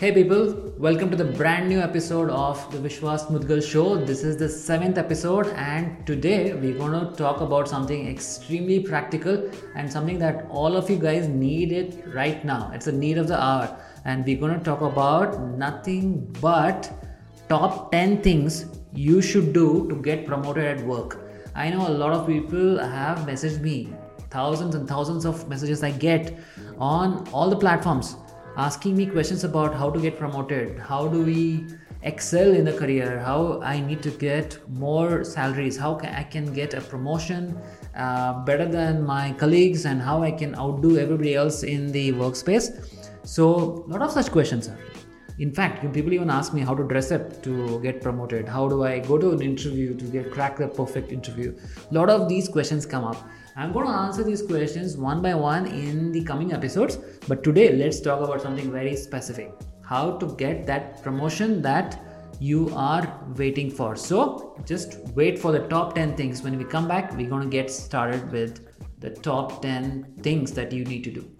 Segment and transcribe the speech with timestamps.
[0.00, 3.96] Hey people, welcome to the brand new episode of the Vishwas Mudagal show.
[3.96, 9.50] This is the seventh episode, and today we're going to talk about something extremely practical
[9.74, 12.70] and something that all of you guys need it right now.
[12.72, 16.88] It's a need of the hour, and we're going to talk about nothing but
[17.48, 21.18] top 10 things you should do to get promoted at work.
[21.56, 23.92] I know a lot of people have messaged me,
[24.30, 26.38] thousands and thousands of messages I get
[26.78, 28.14] on all the platforms
[28.58, 31.64] asking me questions about how to get promoted, how do we
[32.02, 36.52] excel in the career, how I need to get more salaries, how can I can
[36.52, 37.56] get a promotion
[37.96, 42.66] uh, better than my colleagues, and how I can outdo everybody else in the workspace.
[43.24, 44.78] So, a lot of such questions are.
[45.38, 48.48] In fact, people even ask me how to dress up to get promoted.
[48.48, 51.56] How do I go to an interview to get crack the perfect interview?
[51.90, 53.16] A lot of these questions come up.
[53.54, 56.96] I'm going to answer these questions one by one in the coming episodes.
[57.28, 59.52] But today, let's talk about something very specific
[59.84, 61.98] how to get that promotion that
[62.40, 63.96] you are waiting for.
[63.96, 66.42] So, just wait for the top 10 things.
[66.42, 68.66] When we come back, we're going to get started with
[69.00, 71.37] the top 10 things that you need to do.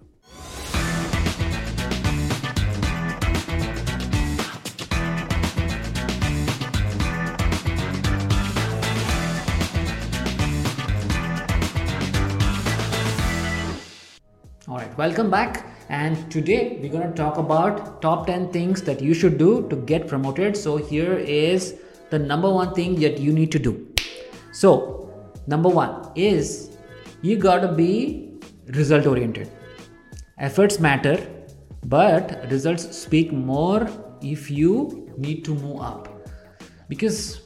[14.98, 15.64] Welcome back.
[15.88, 19.76] And today we're going to talk about top 10 things that you should do to
[19.76, 20.56] get promoted.
[20.56, 21.76] So, here is
[22.10, 23.94] the number one thing that you need to do.
[24.50, 26.76] So, number one is
[27.22, 28.32] you got to be
[28.74, 29.48] result oriented.
[30.38, 31.16] Efforts matter,
[31.86, 33.88] but results speak more
[34.20, 36.28] if you need to move up.
[36.88, 37.42] Because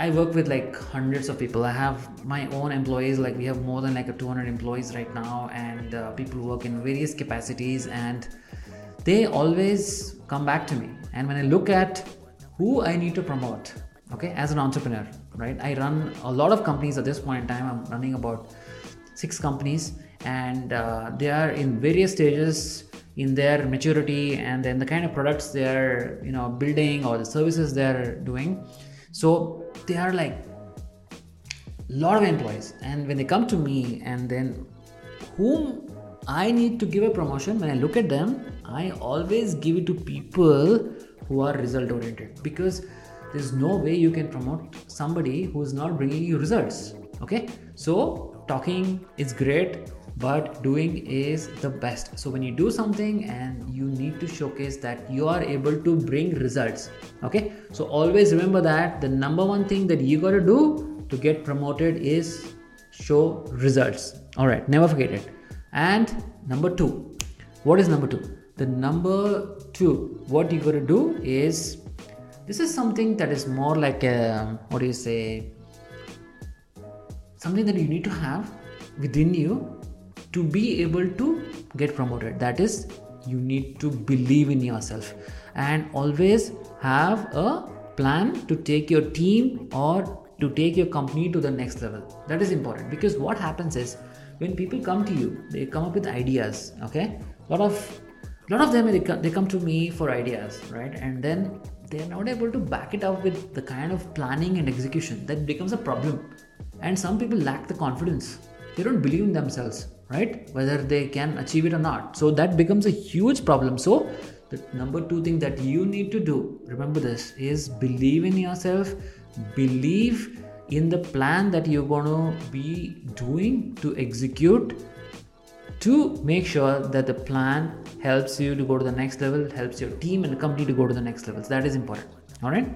[0.00, 1.62] I work with like hundreds of people.
[1.62, 5.12] I have my own employees, like we have more than like a 200 employees right
[5.14, 8.26] now, and uh, people work in various capacities, and
[9.04, 10.88] they always come back to me.
[11.12, 12.08] And when I look at
[12.56, 13.74] who I need to promote,
[14.14, 15.60] okay, as an entrepreneur, right?
[15.60, 17.66] I run a lot of companies at this point in time.
[17.70, 18.54] I'm running about
[19.14, 19.92] six companies,
[20.24, 22.84] and uh, they are in various stages
[23.16, 27.24] in their maturity and then the kind of products they're you know building or the
[27.24, 28.64] services they're doing
[29.10, 29.59] so
[29.90, 30.36] they are like
[31.12, 32.74] a lot of employees.
[32.82, 34.66] And when they come to me and then
[35.36, 35.86] whom
[36.28, 38.32] i need to give a promotion when i look at them
[38.78, 40.78] i always give it to people
[41.26, 42.82] who are result oriented because
[43.32, 46.94] there's no way you can promote somebody who's not bringing you results.
[47.22, 47.48] Okay?
[47.76, 52.18] So talking is great but doing is the best.
[52.18, 55.96] So when you do something and you need to showcase that you are able to
[55.96, 56.90] bring results
[57.24, 57.52] okay?
[57.72, 61.44] So always remember that the number one thing that you got to do to get
[61.44, 62.54] promoted is
[62.90, 64.20] show results.
[64.36, 65.28] All right never forget it.
[65.72, 67.18] And number 2
[67.64, 71.78] what is number 2 the number 2 what you got to do is
[72.46, 75.52] this is something that is more like a what do you say?
[77.36, 78.50] Something that you need to have
[78.98, 79.79] within you
[80.32, 81.42] to be able to
[81.76, 82.38] get promoted.
[82.38, 82.86] That is
[83.26, 85.14] you need to believe in yourself
[85.54, 91.40] and always have a plan to take your team or to take your company to
[91.40, 92.02] the next level.
[92.28, 93.96] That is important because what happens is
[94.38, 97.18] when people come to you they come up with ideas okay?
[97.48, 98.00] A lot of
[98.48, 100.94] lot of them they come, they come to me for ideas right?
[100.94, 101.60] And then
[101.90, 105.44] they're not able to back it up with the kind of planning and execution that
[105.44, 106.34] becomes a problem.
[106.80, 108.38] And some people lack the confidence.
[108.76, 110.50] They don't believe in themselves right?
[110.52, 112.16] Whether they can achieve it or not.
[112.16, 113.78] So that becomes a huge problem.
[113.78, 114.10] So
[114.50, 118.94] the number two thing that you need to do remember this is believe in yourself.
[119.54, 124.76] Believe in the plan that you're going to be doing to execute
[125.80, 127.72] to make sure that the plan
[128.02, 130.86] helps you to go to the next level helps your team and company to go
[130.86, 132.08] to the next levels that is important.
[132.42, 132.68] All right?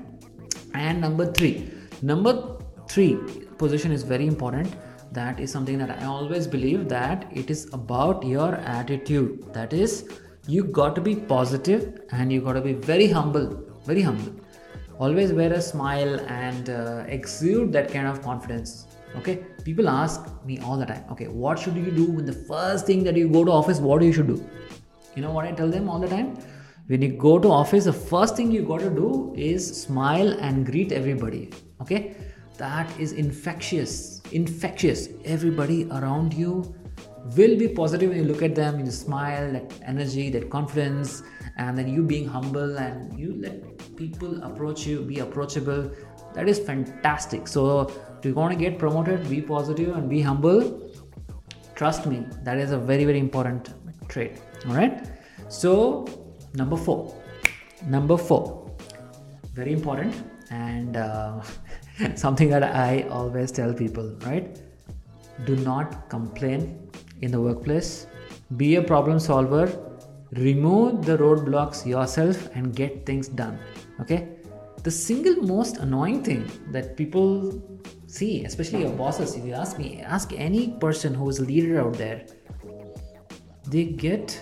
[0.75, 1.71] And number three.
[2.03, 2.57] Number
[2.89, 3.19] three
[3.59, 4.75] position is very important
[5.15, 9.53] that is something that i always believe that it is about your attitude.
[9.55, 10.09] That is
[10.47, 13.47] you got to be positive and you got to be very humble
[13.87, 14.33] very humble.
[14.99, 18.87] Always wear a smile and uh, exude that kind of confidence.
[19.17, 19.45] Okay?
[19.65, 23.05] People ask me all the time okay what should you do when the first thing
[23.05, 24.45] that you go to office what do you should do?
[25.15, 26.37] You know what i tell them all the time?
[26.87, 30.67] When you go to office the first thing you got to do is smile and
[30.67, 31.51] greet everybody.
[31.81, 32.17] Okay?
[32.59, 35.09] That is infectious infectious.
[35.25, 36.75] Everybody around you
[37.37, 38.85] will be positive when you look at them.
[38.85, 41.23] You smile that energy that confidence
[41.57, 45.91] and then you being humble and you let people approach you be approachable.
[46.35, 47.47] That is fantastic.
[47.49, 50.91] So if you want to get promoted be positive and be humble.
[51.75, 53.75] Trust me that is a very very important
[54.09, 54.41] trait.
[54.69, 55.07] All right
[55.49, 56.07] so
[56.55, 57.15] number four.
[57.87, 58.65] Number four.
[59.53, 60.15] Very important.
[60.51, 61.43] And uh,
[62.15, 64.61] something that i always tell people right?
[65.45, 66.89] Do not complain
[67.21, 68.07] in the workplace.
[68.57, 69.67] Be a problem solver.
[70.33, 73.59] Remove the roadblocks yourself and get things done
[74.01, 74.29] okay?
[74.83, 77.63] The single most annoying thing that people
[78.07, 81.81] see especially your bosses if you ask me ask any person who is a leader
[81.81, 82.25] out there
[83.69, 84.41] they get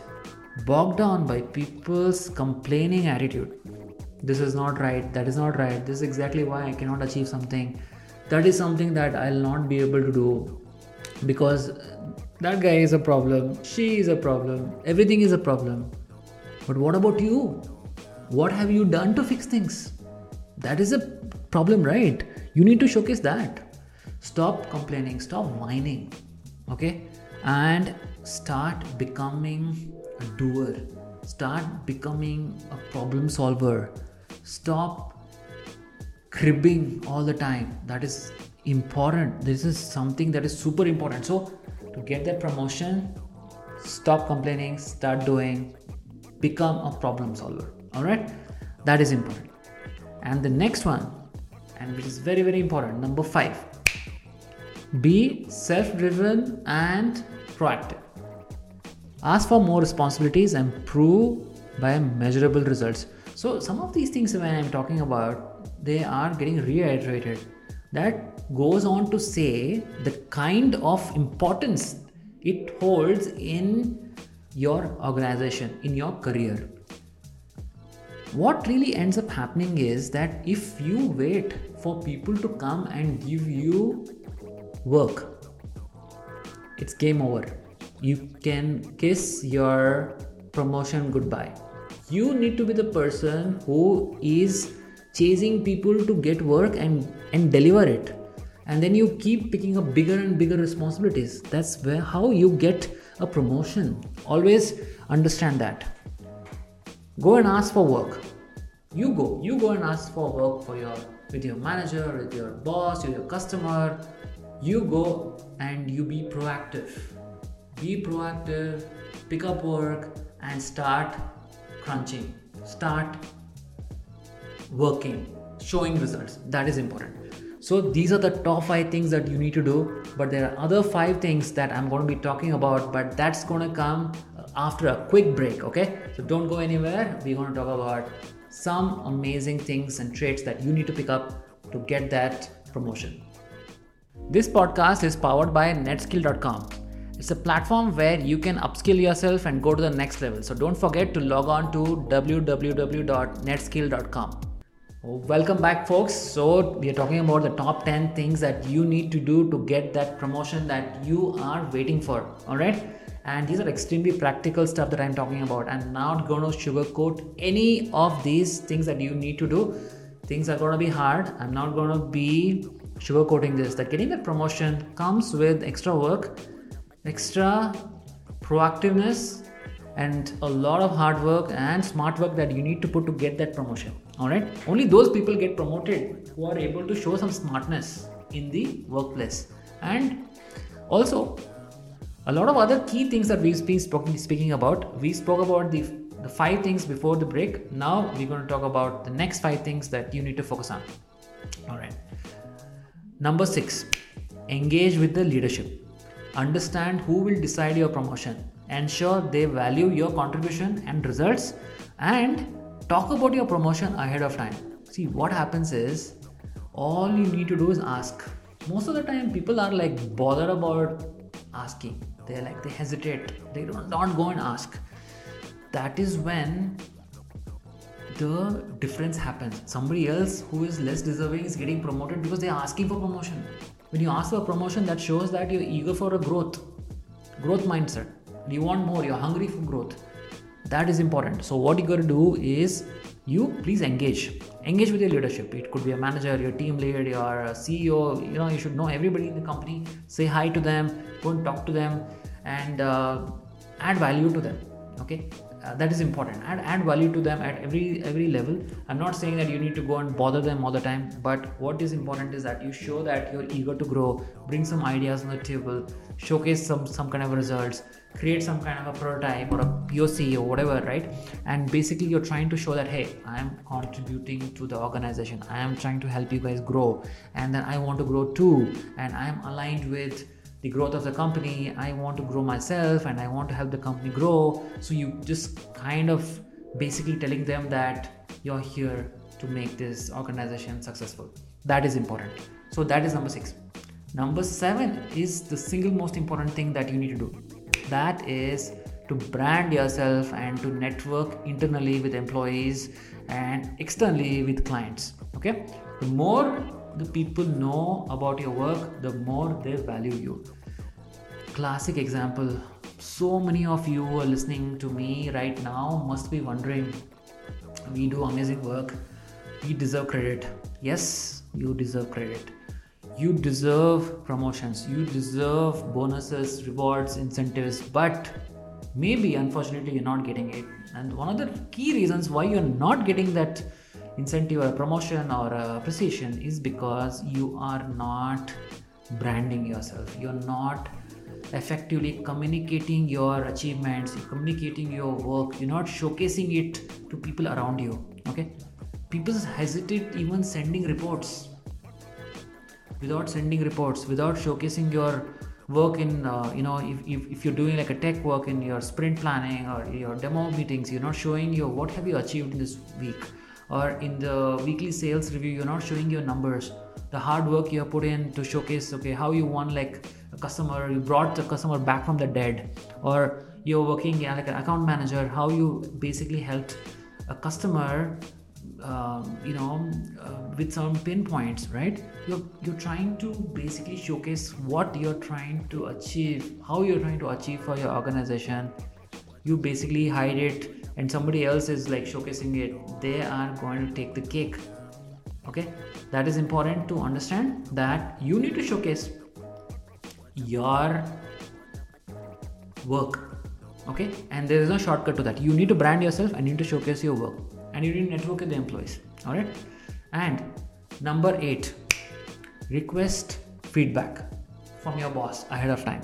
[0.66, 3.58] bogged down by people's complaining attitude
[4.23, 7.29] this is not right that is not right this is exactly why i cannot achieve
[7.29, 7.81] something.
[8.29, 10.61] That is something that i'll not be able to do
[11.27, 11.73] because
[12.41, 15.91] that guy is a problem she is a problem everything is a problem.
[16.67, 17.61] But what about you?
[18.29, 19.95] What have you done to fix things?
[20.59, 21.01] That is a
[21.51, 22.23] problem right?
[22.55, 23.61] You need to showcase that.
[24.21, 26.13] Stop complaining stop whining
[26.71, 27.09] okay?
[27.45, 30.77] And start becoming a doer.
[31.27, 33.93] Start becoming a problem solver
[34.43, 35.19] stop
[36.31, 37.79] cribbing all the time.
[37.87, 38.33] That is
[38.65, 39.43] important.
[39.43, 41.27] This is something that is super important.
[41.27, 41.53] So
[41.93, 43.15] to get that promotion
[43.85, 45.75] stop complaining start doing
[46.41, 47.73] become a problem solver.
[47.94, 48.33] All right
[48.85, 49.50] that is important.
[50.23, 51.11] And the next one
[51.79, 53.65] and which is very very important number 5
[55.00, 57.25] be self driven and
[57.56, 57.99] proactive.
[59.23, 61.47] Ask for more responsibilities and prove
[61.81, 63.06] by measurable results
[63.43, 65.53] so some of these things when i'm talking about
[65.83, 67.39] they are getting reiterated.
[67.93, 71.97] That goes on to say the kind of importance
[72.41, 74.15] it holds in
[74.55, 76.69] your organization in your career.
[78.33, 83.21] What really ends up happening is that if you wait for people to come and
[83.27, 84.06] give you
[84.85, 85.50] work
[86.79, 87.45] it's game over.
[88.00, 90.17] You can kiss your
[90.53, 91.53] promotion goodbye
[92.12, 94.73] you need to be the person who is
[95.14, 98.12] chasing people to get work and and deliver it.
[98.67, 101.41] And then you keep picking up bigger and bigger responsibilities.
[101.55, 102.88] That's where how you get
[103.20, 103.97] a promotion.
[104.26, 104.69] Always
[105.09, 105.88] understand that.
[107.20, 108.20] Go and ask for work.
[108.94, 110.94] You go you go and ask for work for your
[111.32, 113.85] with your manager with your boss with your customer.
[114.70, 115.05] You go
[115.61, 116.99] and you be proactive.
[117.81, 118.85] Be proactive,
[119.29, 120.11] pick up work,
[120.41, 121.17] and start
[121.84, 122.34] crunching.
[122.64, 123.17] Start
[124.70, 126.38] working, showing results.
[126.46, 127.17] That is important.
[127.61, 130.02] So, these are the top five things that you need to do.
[130.17, 133.44] But there are other five things that I'm going to be talking about, but that's
[133.44, 134.12] going to come
[134.56, 135.62] after a quick break.
[135.62, 137.19] Okay, so don't go anywhere.
[137.25, 138.11] We're going to talk about
[138.49, 143.23] some amazing things and traits that you need to pick up to get that promotion.
[144.28, 146.81] This podcast is powered by netskill.com
[147.23, 150.43] it's a platform where you can upskill yourself and go to the next level.
[150.43, 154.41] So don't forget to log on to www.netskill.com.
[155.05, 156.15] Welcome back, folks.
[156.15, 159.65] So, we are talking about the top 10 things that you need to do to
[159.67, 162.27] get that promotion that you are waiting for.
[162.49, 162.85] All right.
[163.25, 165.69] And these are extremely practical stuff that I'm talking about.
[165.69, 169.77] I'm not going to sugarcoat any of these things that you need to do.
[170.27, 171.33] Things are going to be hard.
[171.39, 172.67] I'm not going to be
[172.99, 173.77] sugarcoating this.
[173.77, 176.37] That getting that promotion comes with extra work
[177.04, 177.75] extra
[178.40, 179.49] proactiveness
[179.96, 183.12] and a lot of hard work and smart work that you need to put to
[183.12, 183.93] get that promotion.
[184.19, 188.50] All right only those people get promoted who are able to show some smartness in
[188.50, 189.49] the workplace.
[189.82, 190.28] And
[190.88, 191.37] also
[192.26, 195.82] a lot of other key things that we've been speaking about we spoke about the
[196.23, 197.73] the five things before the break.
[197.73, 200.71] Now we're going to talk about the next five things that you need to focus
[200.71, 200.80] on.
[201.68, 201.94] All right
[203.26, 203.85] number 6
[204.49, 205.66] engage with the leadership
[206.35, 211.55] understand who will decide your promotion, ensure they value your contribution and results,
[211.99, 212.47] and
[212.89, 214.55] talk about your promotion ahead of time.
[214.85, 216.15] See, what happens is
[216.73, 218.29] all you need to do is ask.
[218.69, 221.05] Most of the time, people are like bothered about
[221.55, 222.03] asking.
[222.27, 224.79] They're like, they hesitate, they don't, don't go and ask.
[225.73, 226.77] That is when
[228.19, 229.62] the difference happens.
[229.67, 233.45] Somebody else who is less deserving is getting promoted because they're asking for promotion
[233.92, 236.61] when you ask for a promotion that shows that you're eager for a growth
[237.42, 238.08] growth mindset
[238.56, 239.94] you want more you're hungry for growth
[240.72, 241.44] that is important.
[241.44, 242.84] So what you got to do is
[243.26, 244.40] you please engage.
[244.64, 245.54] Engage with your leadership.
[245.54, 248.00] It could be a manager your team lead your ceo
[248.32, 249.84] you know you should know everybody in the company.
[250.06, 250.90] Say hi to them
[251.22, 252.04] go and talk to them
[252.44, 253.26] and uh,
[253.80, 254.58] add value to them
[255.00, 255.28] okay
[255.64, 256.42] uh, that is important.
[256.47, 258.59] And add value to them at every every level.
[258.88, 261.61] I'm not saying that you need to go and bother them all the time but
[261.61, 265.23] what is important is that you show that you're eager to grow bring some ideas
[265.23, 267.83] on the table showcase some some kind of results
[268.19, 271.11] create some kind of a prototype or a poc or whatever right?
[271.47, 275.42] And basically you're trying to show that hey i am contributing to the organization.
[275.49, 277.02] I am trying to help you guys grow.
[277.35, 278.73] And then i want to grow too.
[278.99, 280.28] And i am aligned with
[280.62, 283.71] the growth of the company i want to grow myself and i want to help
[283.71, 284.64] the company grow.
[284.81, 286.40] So you just kind of
[286.78, 291.31] basically telling them that you're here to make this organization successful.
[291.64, 292.33] That is important.
[292.71, 293.54] So that is number 6
[294.14, 297.42] number 7 is the single most important thing that you need to do.
[297.88, 298.73] That is
[299.09, 302.90] to brand yourself and to network internally with employees
[303.28, 305.14] and externally with clients.
[305.37, 305.66] Okay?
[306.00, 310.44] The more the people know about your work, the more they value you.
[311.54, 312.61] Classic example
[313.02, 316.92] so many of you who are listening to me right now must be wondering
[317.92, 318.94] we do amazing work,
[319.64, 320.46] we deserve credit.
[320.80, 322.50] Yes, you deserve credit.
[323.18, 328.30] You deserve promotions, you deserve bonuses, rewards, incentives, but
[328.94, 330.64] maybe unfortunately you're not getting it.
[330.94, 333.62] And one of the key reasons why you're not getting that
[334.19, 338.52] incentive or promotion or a appreciation is because you are not
[339.12, 340.16] branding yourself.
[340.21, 340.88] You're not
[341.52, 348.04] effectively communicating your achievements communicating your work you're not showcasing it to people around you
[348.28, 348.52] okay?
[349.11, 351.50] People hesitate even sending reports.
[353.02, 355.26] Without sending reports without showcasing your
[355.69, 358.62] work in uh, you know if, if, if, you're doing like a tech work in
[358.62, 362.52] your sprint planning or your demo meetings you're not showing your what have you achieved
[362.52, 363.16] in this week
[363.73, 366.73] or in the weekly sales review you're not showing your numbers.
[367.11, 370.38] The hard work you have put in to showcase okay how you won like a
[370.38, 372.79] customer you brought the customer back from the dead.
[373.02, 376.76] Or you're working yeah, like an account manager how you basically helped
[377.29, 378.19] a customer
[378.83, 382.05] um, you know uh, with some pinpoints right?
[382.26, 387.31] You're you're trying to basically showcase what you're trying to achieve how you're trying to
[387.31, 388.71] achieve for your organization.
[389.45, 393.92] You basically hide it and somebody else is like showcasing it they are going to
[393.92, 394.56] take the cake.
[395.49, 395.66] Okay?
[396.11, 399.11] That is important to understand that you need to showcase
[400.34, 401.04] your
[402.87, 403.18] work.
[403.88, 404.11] Okay?
[404.30, 405.40] And there is no shortcut to that.
[405.40, 407.38] You need to brand yourself and you need to showcase your work.
[407.75, 409.00] And you need to network with the employees.
[409.26, 409.46] All right
[410.12, 410.42] and
[411.00, 411.75] number 8
[412.70, 414.30] request feedback
[414.82, 416.02] from your boss ahead of time.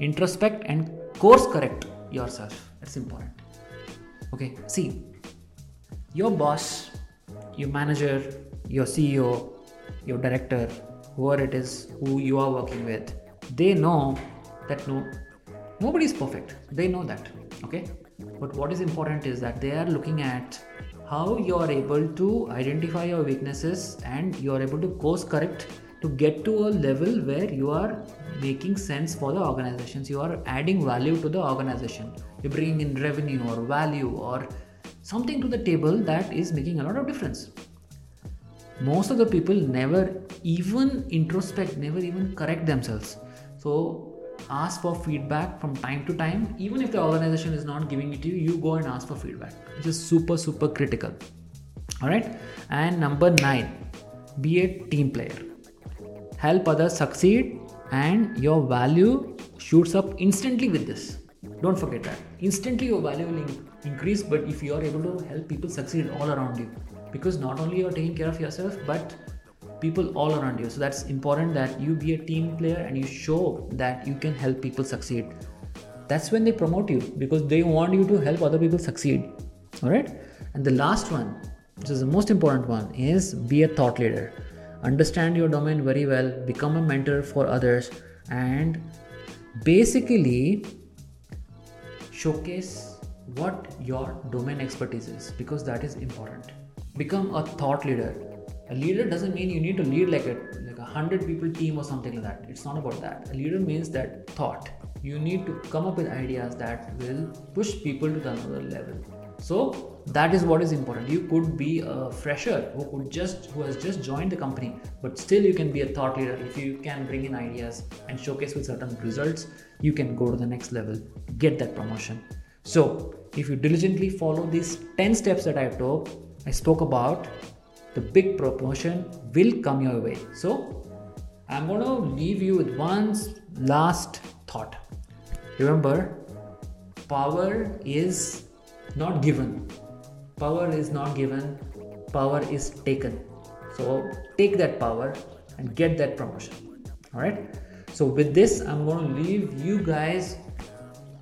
[0.00, 2.70] Introspect and course correct yourself.
[2.80, 3.43] That's important
[4.34, 4.86] okay see
[6.20, 6.68] your boss
[7.56, 8.16] your manager
[8.76, 9.28] your ceo
[10.08, 10.64] your director
[11.16, 13.14] whoever it is who you are working with
[13.60, 14.00] they know
[14.68, 15.04] that no
[15.80, 16.56] nobody is perfect.
[16.72, 17.28] They know that
[17.64, 17.84] okay?
[18.40, 20.58] But what is important is that they are looking at
[21.08, 25.66] how you are able to identify your weaknesses and you are able to course correct
[26.04, 28.02] to get to a level where you are
[28.40, 32.12] making sense for the organizations you are adding value to the organization.
[32.42, 34.46] You're bringing in revenue or value or
[35.02, 37.50] something to the table that is making a lot of difference.
[38.80, 40.02] Most of the people never
[40.42, 43.16] even introspect never even correct themselves.
[43.56, 44.20] So
[44.50, 46.54] ask for feedback from time to time.
[46.58, 49.16] Even if the organization is not giving it to you you go and ask for
[49.16, 51.16] feedback which is super super critical.
[52.02, 52.38] All right?
[52.68, 53.74] And number 9
[54.42, 55.53] be a team player
[56.44, 57.58] help others succeed
[57.90, 59.12] and your value
[59.58, 61.18] shoots up instantly with this.
[61.62, 62.18] Don't forget that.
[62.38, 63.46] Instantly your value will
[63.84, 66.68] increase but if you are able to help people succeed all around you
[67.12, 69.14] because not only you're taking care of yourself but
[69.80, 70.68] people all around you.
[70.68, 74.34] So that's important that you be a team player and you show that you can
[74.34, 75.34] help people succeed.
[76.08, 79.30] That's when they promote you because they want you to help other people succeed.
[79.82, 80.10] All right?
[80.54, 81.36] And the last one
[81.76, 84.32] which is the most important one is be a thought leader
[84.84, 87.90] understand your domain very well become a mentor for others
[88.30, 88.80] and
[89.62, 90.64] basically
[92.10, 92.96] showcase
[93.36, 96.52] what your domain expertise is because that is important.
[96.96, 98.14] Become a thought leader.
[98.70, 100.36] A leader doesn't mean you need to lead like a
[100.66, 102.46] like a hundred people team or something like that.
[102.48, 103.28] It's not about that.
[103.30, 104.70] A leader means that thought.
[105.02, 108.94] You need to come up with ideas that will push people to the another level
[109.38, 111.08] so that is what is important.
[111.08, 115.18] You could be a fresher who could just who has just joined the company but
[115.18, 116.36] still you can be a thought leader.
[116.36, 119.46] If you can bring in ideas and showcase with certain results
[119.80, 120.96] you can go to the next level
[121.38, 122.22] get that promotion.
[122.62, 126.08] So if you diligently follow these 10 steps that i told
[126.46, 127.26] i spoke about
[127.94, 130.16] the big promotion will come your way.
[130.34, 130.82] So
[131.48, 133.14] i'm going to leave you with one
[133.56, 134.76] last thought.
[135.58, 136.16] Remember
[137.08, 138.43] power is
[138.96, 139.68] not given.
[140.36, 141.58] Power is not given,
[142.12, 143.20] power is taken.
[143.76, 145.14] So take that power
[145.58, 146.84] and get that promotion.
[147.14, 147.54] All right.
[147.92, 150.36] So with this, I'm going to leave you guys.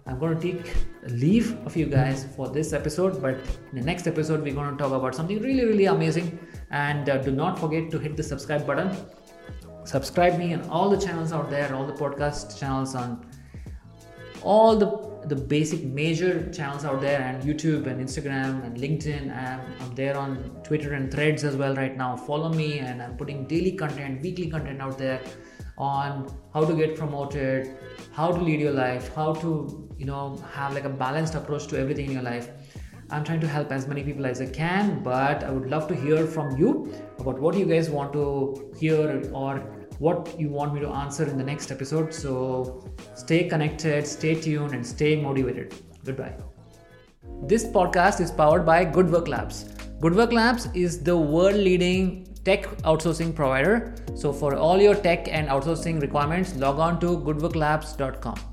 [0.07, 0.75] I'm going to take
[1.09, 3.35] leave of you guys for this episode, but
[3.71, 6.38] in the next episode, we're going to talk about something really, really amazing.
[6.71, 8.97] And uh, do not forget to hit the subscribe button.
[9.85, 13.26] Subscribe me on all the channels out there, all the podcast channels on
[14.43, 19.31] all the the basic major channels out there and youtube and instagram and linkedin.
[19.31, 22.17] And i'm there on twitter and threads as well right now.
[22.17, 25.21] Follow me and i'm putting daily content weekly content out there
[25.79, 27.76] on how to get promoted
[28.12, 31.79] how to lead your life how to you know have like a balanced approach to
[31.79, 32.50] everything in your life.
[33.11, 35.95] I'm trying to help as many people as i can but i would love to
[35.95, 40.81] hear from you about what you guys want to hear or what you want me
[40.81, 42.13] to answer in the next episode.
[42.13, 45.75] So stay connected, stay tuned, and stay motivated.
[46.05, 46.35] Goodbye.
[47.45, 49.65] This podcast is powered by Good Work Labs.
[50.01, 53.95] Good Work Labs is the world leading tech outsourcing provider.
[54.15, 58.52] So for all your tech and outsourcing requirements, log on to goodworklabs.com.